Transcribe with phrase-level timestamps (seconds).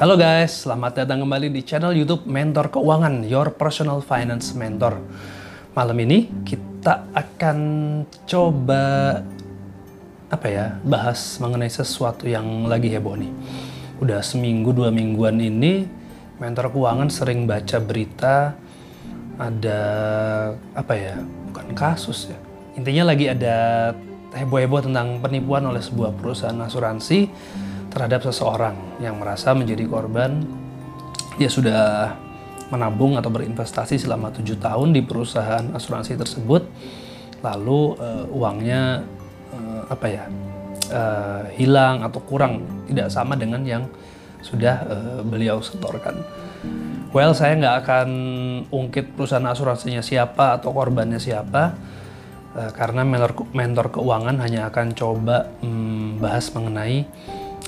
[0.00, 4.96] Halo guys, selamat datang kembali di channel YouTube Mentor Keuangan, Your Personal Finance Mentor.
[5.76, 7.58] Malam ini kita akan
[8.24, 9.20] coba
[10.32, 13.28] apa ya, bahas mengenai sesuatu yang lagi heboh nih.
[14.00, 15.84] Udah seminggu dua mingguan ini
[16.40, 18.56] Mentor Keuangan sering baca berita
[19.36, 19.80] ada
[20.80, 21.20] apa ya,
[21.52, 22.40] bukan kasus ya.
[22.72, 23.92] Intinya lagi ada
[24.32, 27.28] heboh-heboh tentang penipuan oleh sebuah perusahaan asuransi
[27.90, 30.40] terhadap seseorang yang merasa menjadi korban
[31.36, 32.14] dia sudah
[32.70, 36.62] menabung atau berinvestasi selama tujuh tahun di perusahaan asuransi tersebut
[37.42, 39.02] lalu uh, uangnya
[39.50, 40.24] uh, apa ya
[40.94, 43.84] uh, hilang atau kurang tidak sama dengan yang
[44.40, 46.22] sudah uh, beliau setorkan.
[47.10, 48.08] Well, saya nggak akan
[48.70, 51.74] ungkit perusahaan asuransinya siapa atau korbannya siapa,
[52.70, 57.10] karena mentor, keuangan hanya akan coba um, bahas mengenai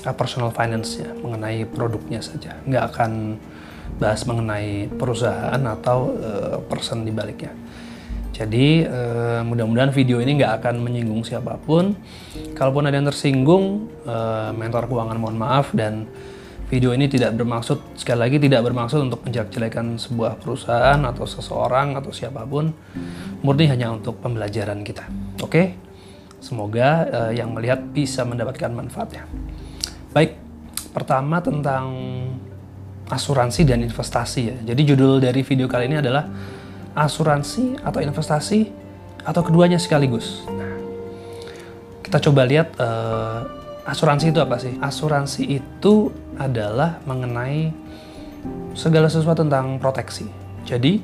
[0.05, 2.59] uh, personal finance-nya, mengenai produknya saja.
[2.67, 3.11] Nggak akan
[3.97, 7.53] bahas mengenai perusahaan atau uh, person di baliknya.
[8.33, 11.93] Jadi uh, mudah-mudahan video ini nggak akan menyinggung siapa pun.
[12.57, 16.09] Kalaupun ada yang tersinggung, uh, mentor keuangan mohon maaf dan
[16.65, 22.09] video ini tidak bermaksud sekali lagi tidak bermaksud untuk menjelek-jelekan sebuah perusahaan atau seseorang atau
[22.09, 22.73] siapa pun.
[23.45, 25.05] Murni hanya untuk pembelajaran kita.
[25.45, 25.53] Oke?
[25.53, 25.67] Okay?
[26.41, 29.29] Semoga uh, yang melihat bisa mendapatkan manfaatnya.
[30.13, 30.37] Baik,
[30.93, 31.89] pertama tentang
[33.09, 34.55] asuransi dan investasi ya.
[34.61, 36.29] Jadi judul dari video kali ini adalah
[36.93, 38.69] asuransi atau investasi
[39.25, 40.45] atau keduanya sekaligus.
[42.05, 43.41] Kita coba lihat uh,
[43.89, 44.77] asuransi itu apa sih?
[44.77, 47.73] Asuransi itu adalah mengenai
[48.77, 50.29] segala sesuatu tentang proteksi.
[50.61, 51.01] Jadi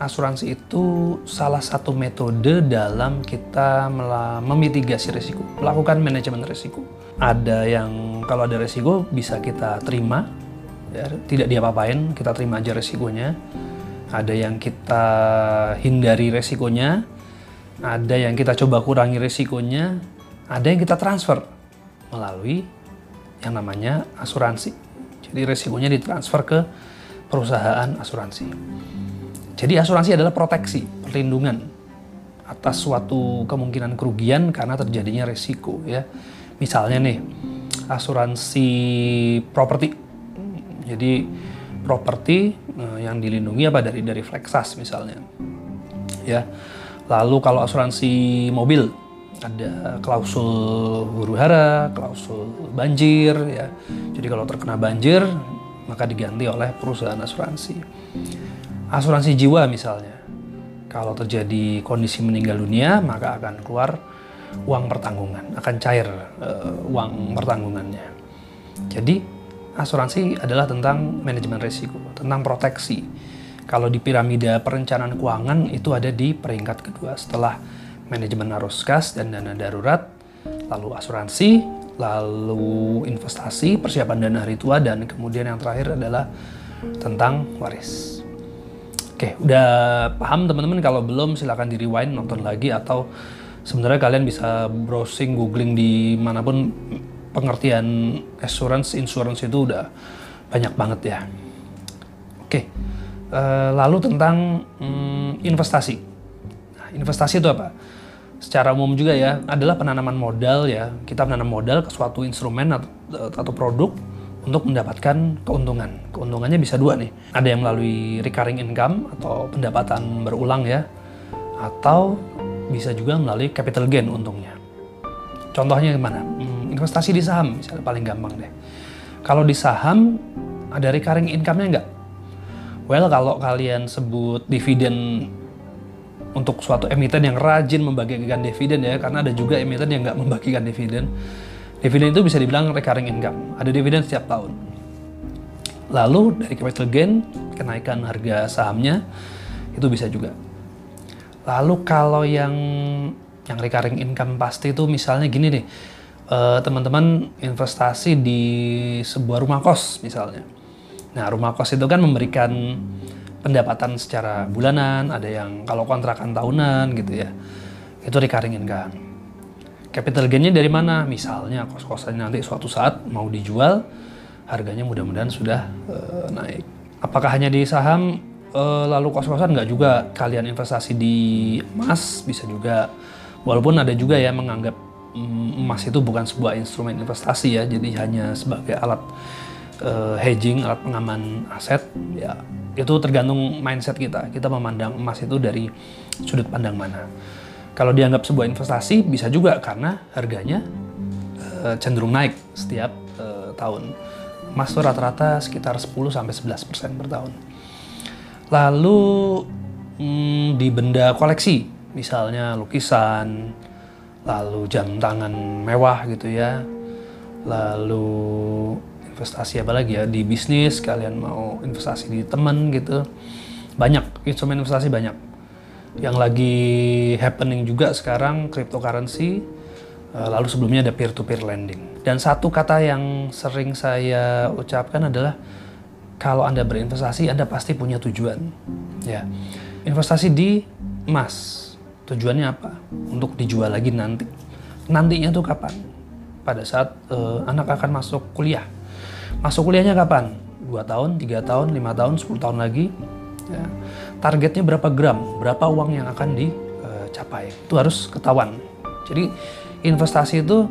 [0.00, 0.82] asuransi itu
[1.28, 3.92] salah satu metode dalam kita
[4.40, 6.82] memitigasi risiko, melakukan manajemen risiko.
[7.14, 10.28] Ada yang kalau ada resiko bisa kita terima,
[10.92, 13.36] ya, tidak diapa-apain, kita terima aja resikonya.
[14.14, 15.04] Ada yang kita
[15.82, 17.02] hindari resikonya,
[17.82, 19.98] ada yang kita coba kurangi resikonya,
[20.46, 21.42] ada yang kita transfer
[22.14, 22.62] melalui
[23.42, 24.70] yang namanya asuransi.
[25.24, 26.58] Jadi resikonya ditransfer ke
[27.26, 28.46] perusahaan asuransi.
[29.58, 31.58] Jadi asuransi adalah proteksi, perlindungan
[32.44, 36.04] atas suatu kemungkinan kerugian karena terjadinya resiko ya.
[36.60, 37.18] Misalnya nih,
[37.88, 38.68] asuransi
[39.52, 39.88] properti.
[40.84, 41.12] Jadi
[41.84, 45.20] properti uh, yang dilindungi apa dari dari Flexas misalnya.
[46.24, 46.44] Ya.
[47.04, 48.88] Lalu kalau asuransi mobil
[49.44, 53.68] ada klausul huru hara, klausul banjir ya.
[54.16, 55.20] Jadi kalau terkena banjir
[55.84, 57.76] maka diganti oleh perusahaan asuransi.
[58.88, 60.16] Asuransi jiwa misalnya.
[60.88, 64.13] Kalau terjadi kondisi meninggal dunia maka akan keluar
[64.62, 66.06] uang pertanggungan, akan cair
[66.38, 68.06] uh, uang pertanggungannya.
[68.90, 69.18] Jadi
[69.74, 73.02] asuransi adalah tentang manajemen risiko, tentang proteksi.
[73.64, 77.58] Kalau di piramida perencanaan keuangan itu ada di peringkat kedua setelah
[78.06, 80.04] manajemen arus kas dan dana darurat,
[80.68, 81.64] lalu asuransi,
[81.96, 86.28] lalu investasi, persiapan dana hari tua dan kemudian yang terakhir adalah
[87.00, 88.20] tentang waris.
[89.14, 89.66] Oke, udah
[90.18, 90.82] paham teman-teman?
[90.82, 93.08] Kalau belum silahkan di rewind nonton lagi atau
[93.64, 96.70] sebenarnya kalian bisa browsing googling di mana pun
[97.34, 99.90] pengertian assurance insurance itu udah
[100.52, 101.18] banyak banget ya.
[102.44, 102.70] Oke
[103.34, 105.98] uh, lalu tentang um, investasi.
[106.78, 107.74] Nah, investasi itu apa?
[108.38, 110.94] Secara umum juga ya adalah penanaman modal ya.
[111.02, 112.70] Kita menanam modal ke suatu instrumen
[113.14, 113.90] atau produk
[114.44, 116.12] untuk mendapatkan keuntungan.
[116.12, 117.08] Keuntungannya bisa dua nih.
[117.32, 120.84] Ada yang melalui recurring income atau pendapatan berulang ya
[121.56, 122.20] atau
[122.70, 124.56] bisa juga melalui capital gain untungnya.
[125.54, 126.20] Contohnya gimana?
[126.20, 128.52] Hmm, investasi di saham misalnya paling gampang deh.
[129.24, 130.20] Kalau di saham
[130.74, 131.86] ada recurring income-nya nggak?
[132.84, 135.24] Well, kalau kalian sebut dividen
[136.36, 140.60] untuk suatu emiten yang rajin membagikan dividen ya, karena ada juga emiten yang nggak membagikan
[140.66, 141.08] dividen.
[141.80, 144.52] Dividen itu bisa dibilang recurring income, ada dividen setiap tahun.
[145.94, 147.12] Lalu dari capital gain,
[147.54, 149.04] kenaikan harga sahamnya,
[149.72, 150.34] itu bisa juga.
[151.44, 152.54] Lalu kalau yang
[153.44, 155.64] yang recurring income pasti itu misalnya gini deh,
[156.32, 158.42] uh, teman-teman investasi di
[159.04, 160.40] sebuah rumah kos misalnya.
[161.12, 162.50] Nah rumah kos itu kan memberikan
[163.44, 167.28] pendapatan secara bulanan, ada yang kalau kontrakan tahunan gitu ya,
[168.00, 168.96] itu recurring income.
[169.92, 171.04] Capital gainnya dari mana?
[171.04, 173.84] Misalnya kos-kosan nanti suatu saat mau dijual,
[174.48, 176.64] harganya mudah-mudahan sudah uh, naik.
[177.04, 178.32] Apakah hanya di saham?
[178.54, 180.08] Uh, lalu kos-kosan nggak juga.
[180.14, 181.16] Kalian investasi di
[181.74, 182.88] emas bisa juga.
[183.44, 184.72] Walaupun ada juga ya menganggap
[185.12, 187.62] mm, emas itu bukan sebuah instrumen investasi ya.
[187.66, 189.02] Jadi hanya sebagai alat
[189.84, 191.82] uh, hedging alat pengaman aset.
[192.16, 192.40] Ya
[192.74, 194.30] itu tergantung mindset kita.
[194.32, 195.68] Kita memandang emas itu dari
[196.24, 197.04] sudut pandang mana.
[197.74, 200.62] Kalau dianggap sebuah investasi bisa juga karena harganya
[201.62, 203.92] uh, cenderung naik setiap uh, tahun.
[204.54, 207.53] Emas itu rata-rata sekitar 10 sampai 11 persen per tahun
[208.52, 209.00] lalu
[210.00, 211.64] hmm, di benda koleksi
[211.94, 213.54] misalnya lukisan
[214.24, 215.32] lalu jam tangan
[215.64, 216.64] mewah gitu ya
[217.44, 218.24] lalu
[219.14, 223.06] investasi apa lagi ya di bisnis kalian mau investasi di teman gitu.
[223.78, 225.14] Banyak instrumen investasi banyak.
[226.02, 226.56] Yang lagi
[227.22, 229.38] happening juga sekarang cryptocurrency
[230.10, 232.02] eh, lalu sebelumnya ada peer to peer lending.
[232.02, 235.38] Dan satu kata yang sering saya ucapkan adalah
[236.24, 238.40] kalau anda berinvestasi anda pasti punya tujuan
[239.04, 239.28] ya
[239.84, 240.64] investasi di
[241.04, 241.60] emas
[242.08, 242.80] tujuannya apa
[243.12, 244.24] untuk dijual lagi nanti
[244.88, 245.76] nantinya tuh kapan
[246.40, 248.64] pada saat uh, anak akan masuk kuliah
[249.44, 250.32] Masuk kuliahnya kapan?
[250.64, 252.88] 2 tahun, 3 tahun, 5 tahun, 10 tahun lagi.
[253.52, 253.64] Ya.
[254.24, 257.52] Targetnya berapa gram, berapa uang yang akan dicapai.
[257.52, 258.56] Itu harus ketahuan.
[259.04, 259.28] Jadi
[259.84, 260.64] investasi itu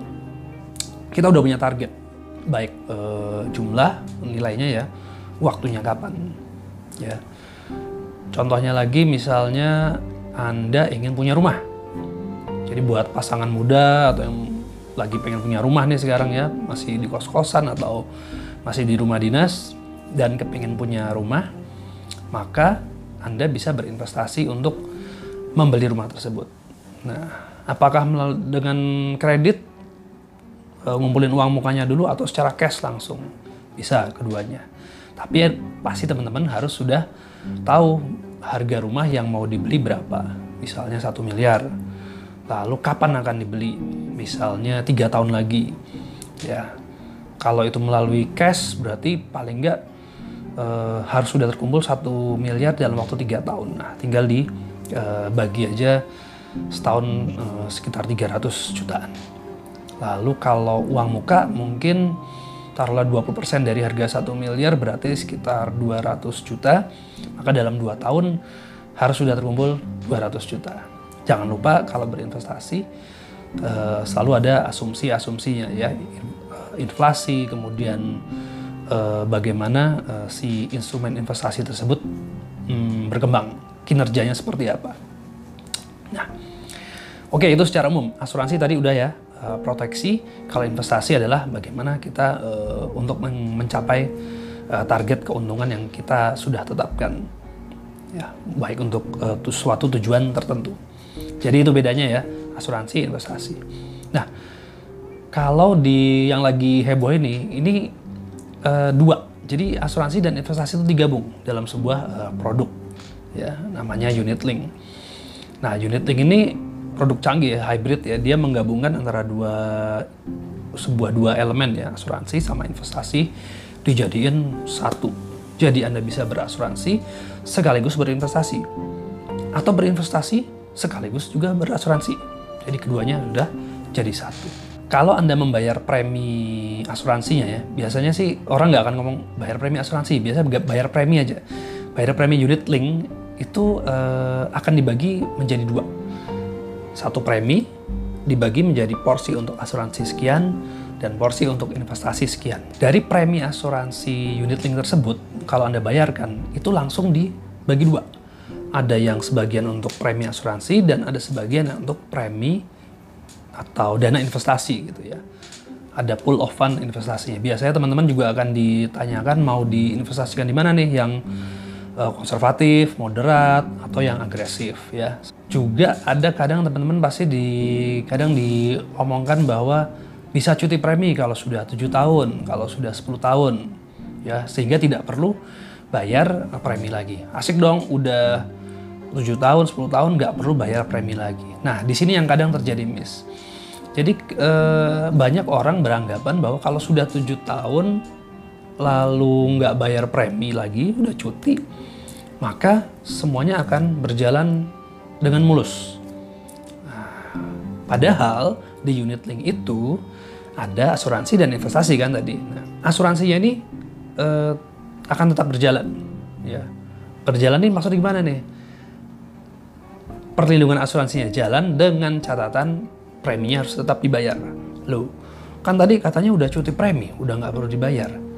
[1.14, 1.94] kita udah punya target.
[2.50, 2.98] Baik e,
[3.54, 4.84] jumlah, nilainya ya,
[5.42, 6.34] waktunya kapan.
[7.02, 7.18] Ya.
[8.34, 10.02] Contohnya lagi misalnya
[10.34, 11.62] Anda ingin punya rumah.
[12.66, 14.38] Jadi buat pasangan muda atau yang
[14.94, 18.06] lagi pengen punya rumah nih sekarang ya, masih di kos-kosan atau
[18.66, 19.74] masih di rumah dinas
[20.14, 21.50] dan kepingin punya rumah,
[22.30, 22.82] maka
[23.22, 24.78] Anda bisa berinvestasi untuk
[25.58, 26.46] membeli rumah tersebut.
[27.06, 27.30] Nah,
[27.66, 28.06] apakah
[28.38, 28.78] dengan
[29.18, 29.62] kredit,
[30.86, 33.20] e, ngumpulin uang mukanya dulu atau secara cash langsung?
[33.74, 34.66] Bisa keduanya.
[35.14, 35.50] Tapi ya,
[35.86, 37.06] pasti teman-teman harus sudah
[37.64, 38.02] tahu
[38.44, 40.36] harga rumah yang mau dibeli berapa.
[40.60, 41.68] Misalnya satu miliar.
[42.44, 43.76] Lalu kapan akan dibeli?
[44.14, 45.72] Misalnya tiga tahun lagi.
[46.44, 46.76] Ya,
[47.40, 49.80] kalau itu melalui cash berarti paling nggak
[50.60, 53.80] uh, harus sudah terkumpul satu miliar dalam waktu tiga tahun.
[53.80, 55.94] Nah, tinggal dibagi uh, aja
[56.70, 57.06] setahun
[57.36, 59.12] uh, sekitar 300 jutaan.
[59.98, 62.14] Lalu kalau uang muka mungkin
[62.74, 66.90] taruhlah 20% dari harga 1 miliar berarti sekitar 200 juta.
[67.38, 68.42] Maka dalam 2 tahun
[68.98, 70.86] harus sudah terkumpul 200 juta.
[71.24, 72.84] Jangan lupa kalau berinvestasi
[73.64, 75.94] uh, selalu ada asumsi-asumsinya ya
[76.76, 78.20] inflasi, kemudian
[78.90, 82.02] uh, bagaimana si instrumen investasi tersebut
[82.70, 83.56] um, berkembang,
[83.86, 84.98] kinerjanya seperti apa.
[86.14, 86.30] Nah,
[87.34, 88.14] oke itu secara umum.
[88.22, 89.10] Asuransi tadi udah ya,
[89.44, 90.24] uh, proteksi.
[90.48, 94.08] Kalau investasi adalah bagaimana kita uh, untuk men mencapai
[94.72, 97.20] uh, target keuntungan yang kita sudah tetapkan.
[98.16, 100.72] Ya, baik untuk uh, suatu tujuan tertentu.
[101.44, 102.22] Jadi itu bedanya ya,
[102.56, 103.54] asuransi investasi.
[104.16, 104.26] Nah,
[105.34, 107.74] kalau di yang lagi heboh ini, ini
[108.64, 109.28] uh, dua.
[109.44, 112.70] Jadi asuransi dan investasi itu digabung dalam sebuah uh, produk,
[113.36, 114.72] ya namanya unit link.
[115.60, 116.40] Nah unit link ini
[116.94, 118.18] produk canggih, ya, hybrid ya.
[118.22, 119.54] Dia menggabungkan antara dua
[120.74, 123.30] sebuah dua elemen ya asuransi sama investasi
[123.86, 125.14] dijadiin satu.
[125.62, 126.98] Jadi anda bisa berasuransi
[127.46, 128.60] sekaligus berinvestasi
[129.54, 130.38] atau berinvestasi
[130.74, 132.14] sekaligus juga berasuransi.
[132.64, 133.48] Jadi keduanya sudah
[133.94, 139.58] jadi satu kalau Anda membayar premi asuransinya ya, biasanya sih orang nggak akan ngomong bayar
[139.58, 141.42] premi asuransi, biasa bayar premi aja.
[141.98, 143.10] Bayar premi unit link
[143.42, 145.82] itu uh, akan dibagi menjadi dua.
[146.94, 147.66] Satu premi
[148.24, 150.44] dibagi menjadi porsi untuk asuransi sekian
[151.04, 152.64] dan porsi untuk investasi sekian.
[152.80, 158.06] Dari premi asuransi unit link tersebut, kalau Anda bayarkan, itu langsung dibagi dua.
[158.72, 162.64] Ada yang sebagian untuk premi asuransi dan ada sebagian untuk premi
[163.54, 165.20] atau dana investasi gitu ya.
[165.94, 167.38] Ada pool of fund investasinya.
[167.38, 174.02] Biasanya teman-teman juga akan ditanyakan mau diinvestasikan di mana nih yang uh, konservatif, moderat, atau
[174.02, 175.22] yang agresif ya.
[175.46, 177.48] Juga ada kadang teman-teman pasti di
[178.10, 179.94] kadang diomongkan bahwa
[180.34, 183.54] bisa cuti premi kalau sudah tujuh tahun, kalau sudah 10 tahun
[184.26, 185.38] ya sehingga tidak perlu
[185.94, 187.22] bayar premi lagi.
[187.30, 188.42] Asik dong, udah
[189.14, 191.46] 7 tahun, 10 tahun nggak perlu bayar premi lagi.
[191.62, 193.22] Nah, di sini yang kadang terjadi miss.
[193.94, 198.02] Jadi eh, banyak orang beranggapan bahwa kalau sudah tujuh tahun
[198.78, 201.58] lalu nggak bayar premi lagi, udah cuti,
[202.42, 204.68] maka semuanya akan berjalan
[205.22, 205.98] dengan mulus.
[206.84, 207.32] Nah,
[207.86, 209.96] padahal di unit link itu
[210.54, 212.36] ada asuransi dan investasi kan tadi.
[212.36, 213.52] Nah, asuransinya ini
[214.18, 214.54] eh,
[215.08, 215.88] akan tetap berjalan.
[216.44, 216.68] Ya,
[217.24, 218.40] berjalan ini maksudnya gimana nih?
[220.34, 222.90] Perlindungan asuransinya jalan dengan catatan
[223.22, 224.36] preminya harus tetap dibayar.
[224.90, 225.08] Loh,
[225.62, 228.33] kan tadi katanya udah cuti premi, udah nggak perlu dibayar.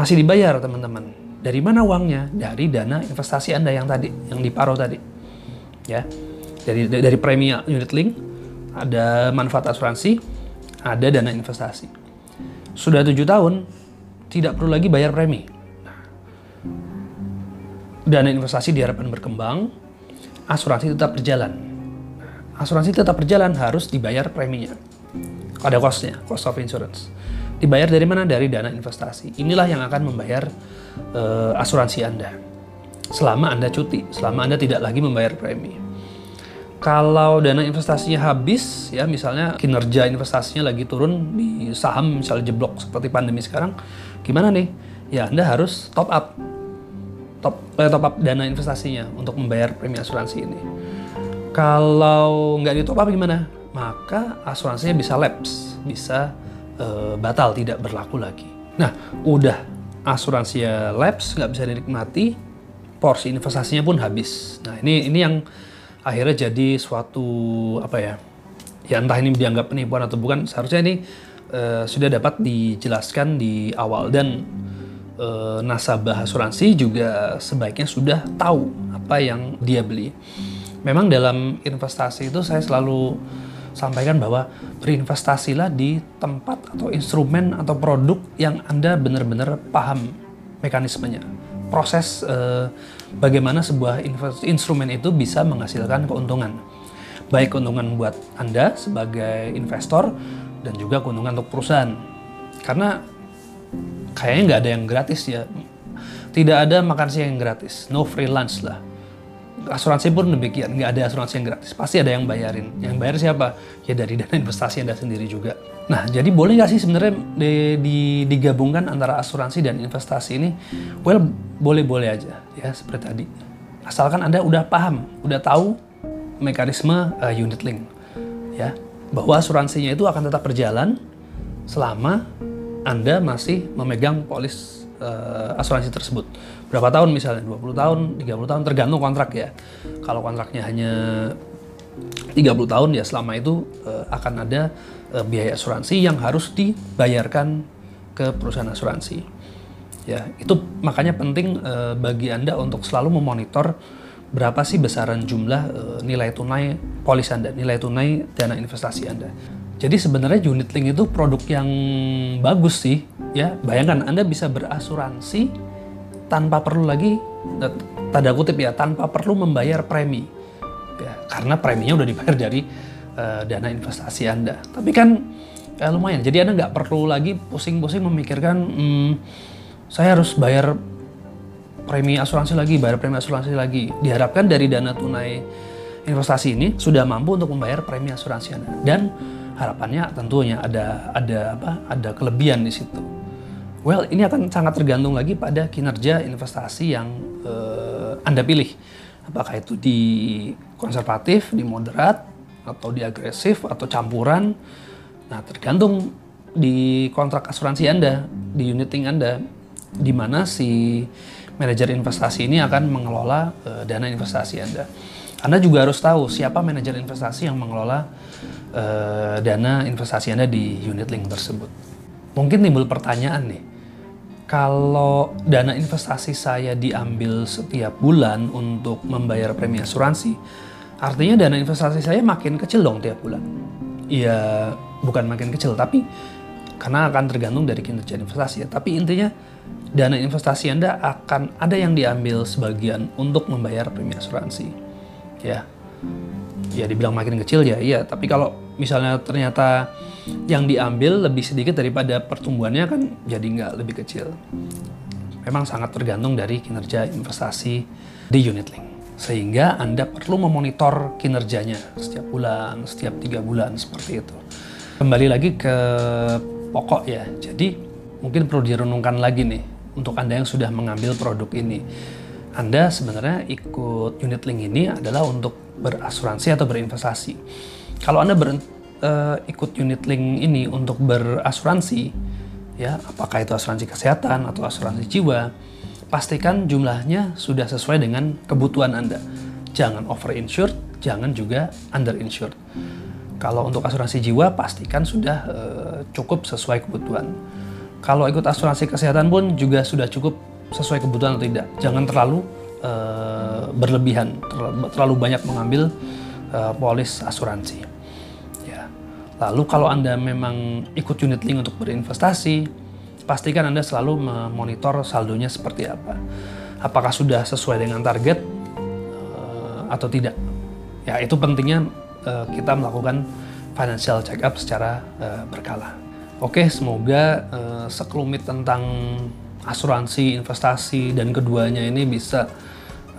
[0.00, 1.12] Masih dibayar teman-teman.
[1.44, 2.32] Dari mana uangnya?
[2.32, 4.96] Dari dana investasi Anda yang tadi, yang diparuh tadi.
[5.84, 6.08] Ya.
[6.64, 8.16] Dari dari premi unit link,
[8.72, 10.16] ada manfaat asuransi,
[10.80, 11.88] ada dana investasi.
[12.72, 13.68] Sudah tujuh tahun,
[14.32, 15.44] tidak perlu lagi bayar premi.
[18.08, 19.68] Dana investasi diharapkan berkembang,
[20.48, 21.52] asuransi tetap berjalan.
[22.56, 24.76] Asuransi tetap berjalan harus dibayar preminya.
[25.60, 27.12] Ada costnya, cost of insurance.
[27.60, 28.24] Dibayar dari mana?
[28.24, 29.36] Dari dana investasi.
[29.36, 30.48] Inilah yang akan membayar
[31.12, 32.32] uh, asuransi Anda.
[33.12, 35.76] Selama Anda cuti, selama Anda tidak lagi membayar premi.
[36.80, 43.12] Kalau dana investasinya habis, ya misalnya kinerja investasinya lagi turun di saham misalnya jeblok seperti
[43.12, 43.76] pandemi sekarang,
[44.24, 44.72] gimana nih?
[45.12, 46.40] Ya Anda harus top up
[47.44, 50.60] top eh, top up dana investasinya untuk membayar premi asuransi ini.
[51.52, 53.44] Kalau nggak di top up gimana?
[53.76, 56.32] Maka asuransinya bisa lapse, bisa
[56.80, 58.48] eh, batal, tidak berlaku lagi.
[58.80, 58.90] Nah,
[59.22, 59.60] udah
[60.08, 62.26] asuransinya lapse, nggak bisa dinikmati,
[62.96, 64.58] porsi investasinya pun habis.
[64.64, 65.44] Nah, ini ini yang
[66.00, 67.28] akhirnya jadi suatu
[67.84, 68.14] apa ya?
[68.88, 71.04] Ya entah ini dianggap penipuan atau bukan, seharusnya ini
[71.52, 74.42] eh, sudah dapat dijelaskan di awal dan
[75.20, 80.10] uh, nasabah asuransi juga sebaiknya sudah tahu apa yang dia beli.
[80.80, 83.20] Memang dalam investasi itu saya selalu
[83.72, 84.50] sampaikan bahwa
[84.82, 90.10] berinvestasilah di tempat atau instrumen atau produk yang Anda benar-benar paham
[90.60, 91.22] mekanismenya.
[91.70, 92.66] Proses uh,
[93.22, 94.02] bagaimana sebuah
[94.42, 96.58] instrumen itu bisa menghasilkan keuntungan.
[97.30, 100.10] Baik keuntungan buat Anda sebagai investor
[100.66, 101.94] dan juga keuntungan untuk perusahaan.
[102.66, 102.98] Karena
[104.18, 105.46] kayaknya nggak ada yang gratis ya.
[106.30, 108.89] Tidak ada makan siang yang gratis, no free lunch lah.
[109.68, 111.70] Asuransi pun demikian, nggak ada asuransi yang gratis.
[111.76, 112.72] Pasti ada yang bayarin.
[112.80, 113.46] Yang bayar siapa?
[113.84, 115.58] Ya dari dana investasi Anda sendiri juga.
[115.90, 117.52] Nah, jadi boleh nggak sih sebenarnya di,
[117.82, 120.50] di, digabungkan antara asuransi dan investasi ini?
[121.04, 121.20] Well,
[121.60, 123.24] boleh-boleh aja ya seperti tadi.
[123.84, 125.74] Asalkan Anda udah paham, udah tahu
[126.40, 127.84] mekanisme uh, unit link,
[128.56, 128.72] ya
[129.10, 130.96] bahwa asuransinya itu akan tetap berjalan
[131.66, 132.26] selama
[132.86, 136.24] anda masih memegang polis uh, asuransi tersebut.
[136.70, 137.42] Berapa tahun misalnya?
[137.42, 139.50] 20 tahun, 30 tahun tergantung kontrak ya.
[140.06, 140.90] Kalau kontraknya hanya
[142.32, 144.70] 30 tahun ya selama itu uh, akan ada
[145.10, 147.66] uh, biaya asuransi yang harus dibayarkan
[148.14, 149.42] ke perusahaan asuransi.
[150.08, 153.76] Ya, itu makanya penting uh, bagi Anda untuk selalu memonitor
[154.30, 159.28] berapa sih besaran jumlah uh, nilai tunai polis Anda, nilai tunai dana investasi Anda.
[159.80, 161.68] Jadi sebenarnya unit link itu produk yang
[162.44, 163.56] bagus sih, ya.
[163.64, 165.69] Bayangkan Anda bisa berasuransi
[166.30, 167.18] tanpa perlu lagi
[168.14, 170.22] tanda kutip ya, tanpa perlu membayar premi.
[171.00, 172.60] Ya, karena preminya udah dibayar dari
[173.18, 174.62] uh, dana investasi Anda.
[174.62, 175.18] Tapi kan
[175.80, 176.22] ya lumayan.
[176.22, 179.10] Jadi Anda nggak perlu lagi pusing-pusing memikirkan hmm,
[179.90, 180.76] saya harus bayar
[181.88, 183.90] premi asuransi lagi, bayar premi asuransi lagi.
[183.98, 185.42] Diharapkan dari dana tunai
[186.06, 188.70] investasi ini sudah mampu untuk membayar premi asuransi Anda.
[188.84, 189.00] Dan
[189.56, 193.19] harapannya tentunya ada ada apa ada kelebihan di situ.
[193.80, 197.08] Well, ini akan sangat tergantung lagi pada kinerja investasi yang
[197.48, 198.76] uh, Anda pilih.
[199.24, 199.98] Apakah itu di
[200.76, 202.28] konservatif, di moderat,
[202.68, 204.52] atau di agresif, atau campuran.
[205.32, 206.12] Nah, tergantung
[206.52, 209.40] di kontrak asuransi Anda, di uniting Anda,
[209.96, 211.00] di mana si
[211.56, 214.84] manajer investasi ini akan mengelola uh, dana investasi Anda.
[215.40, 218.12] Anda juga harus tahu siapa manajer investasi yang mengelola
[218.76, 221.72] uh, dana investasi Anda di unit link tersebut.
[222.36, 223.62] Mungkin timbul pertanyaan nih,
[224.50, 230.34] kalau dana investasi saya diambil setiap bulan untuk membayar premi asuransi,
[230.98, 233.38] artinya dana investasi saya makin kecil dong tiap bulan.
[234.10, 234.74] Iya,
[235.06, 236.02] bukan makin kecil, tapi
[236.82, 238.66] karena akan tergantung dari kinerja investasi ya.
[238.66, 239.30] Tapi intinya
[239.94, 244.90] dana investasi Anda akan ada yang diambil sebagian untuk membayar premi asuransi
[245.40, 245.64] ya
[246.70, 249.92] ya dibilang makin kecil ya iya tapi kalau misalnya ternyata
[250.48, 254.32] yang diambil lebih sedikit daripada pertumbuhannya kan jadi nggak lebih kecil
[255.44, 257.84] memang sangat tergantung dari kinerja investasi
[258.32, 258.86] di unit link
[259.20, 264.32] sehingga Anda perlu memonitor kinerjanya setiap bulan, setiap tiga bulan seperti itu.
[264.96, 265.76] Kembali lagi ke
[266.72, 267.76] pokok ya, jadi
[268.24, 269.60] mungkin perlu direnungkan lagi nih
[269.92, 271.84] untuk Anda yang sudah mengambil produk ini
[272.50, 277.34] anda sebenarnya ikut unit link ini adalah untuk berasuransi atau berinvestasi.
[278.00, 282.12] Kalau Anda ber, uh, ikut unit link ini untuk berasuransi,
[282.80, 285.52] ya apakah itu asuransi kesehatan atau asuransi jiwa,
[286.08, 289.20] pastikan jumlahnya sudah sesuai dengan kebutuhan Anda.
[289.76, 290.72] Jangan over insured,
[291.04, 292.56] jangan juga under insured.
[293.36, 297.28] Kalau untuk asuransi jiwa pastikan sudah uh, cukup sesuai kebutuhan.
[298.00, 300.40] Kalau ikut asuransi kesehatan pun juga sudah cukup
[300.72, 301.68] sesuai kebutuhan atau tidak.
[301.84, 302.40] Jangan terlalu
[302.80, 304.40] uh, berlebihan,
[304.96, 305.92] terlalu banyak mengambil
[306.52, 307.82] uh, polis asuransi.
[308.66, 308.86] Ya.
[309.40, 312.68] Lalu kalau Anda memang ikut unit link untuk berinvestasi,
[313.24, 316.18] pastikan Anda selalu memonitor saldonya seperti apa.
[316.80, 318.40] Apakah sudah sesuai dengan target
[319.32, 320.34] uh, atau tidak.
[321.08, 321.88] Ya, itu pentingnya
[322.26, 323.24] uh, kita melakukan
[323.72, 325.96] financial check up secara uh, berkala.
[326.40, 328.82] Oke, semoga uh, sekelumit tentang
[329.60, 332.48] asuransi, investasi, dan keduanya ini bisa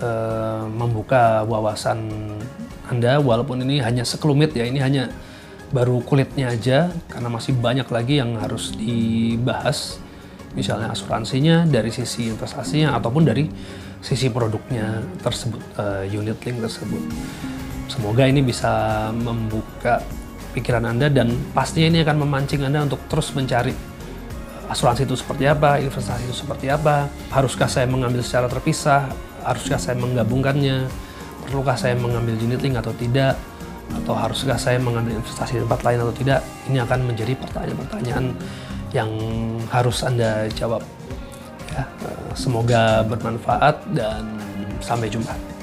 [0.01, 2.09] uh, membuka wawasan
[2.91, 5.07] Anda, walaupun ini hanya sekelumit ya, ini hanya
[5.71, 10.03] baru kulitnya aja, karena masih banyak lagi yang harus dibahas,
[10.51, 13.47] misalnya asuransinya, dari sisi investasinya, ataupun dari
[14.03, 17.03] sisi produknya tersebut, uh, unit link tersebut.
[17.87, 20.03] Semoga ini bisa membuka
[20.51, 25.47] pikiran Anda dan pastinya ini akan memancing Anda untuk terus mencari eh, asuransi itu seperti
[25.47, 29.07] apa, investasi itu seperti apa, haruskah saya mengambil secara terpisah,
[29.45, 30.87] haruskah saya menggabungkannya,
[31.47, 33.35] perlukah saya mengambil unit atau tidak,
[33.91, 36.39] atau haruskah saya mengambil investasi di tempat lain atau tidak,
[36.71, 38.25] ini akan menjadi pertanyaan-pertanyaan
[38.95, 39.09] yang
[39.71, 40.83] harus Anda jawab.
[41.71, 44.27] Ya, eh, semoga bermanfaat dan
[44.83, 45.60] sampai jumpa.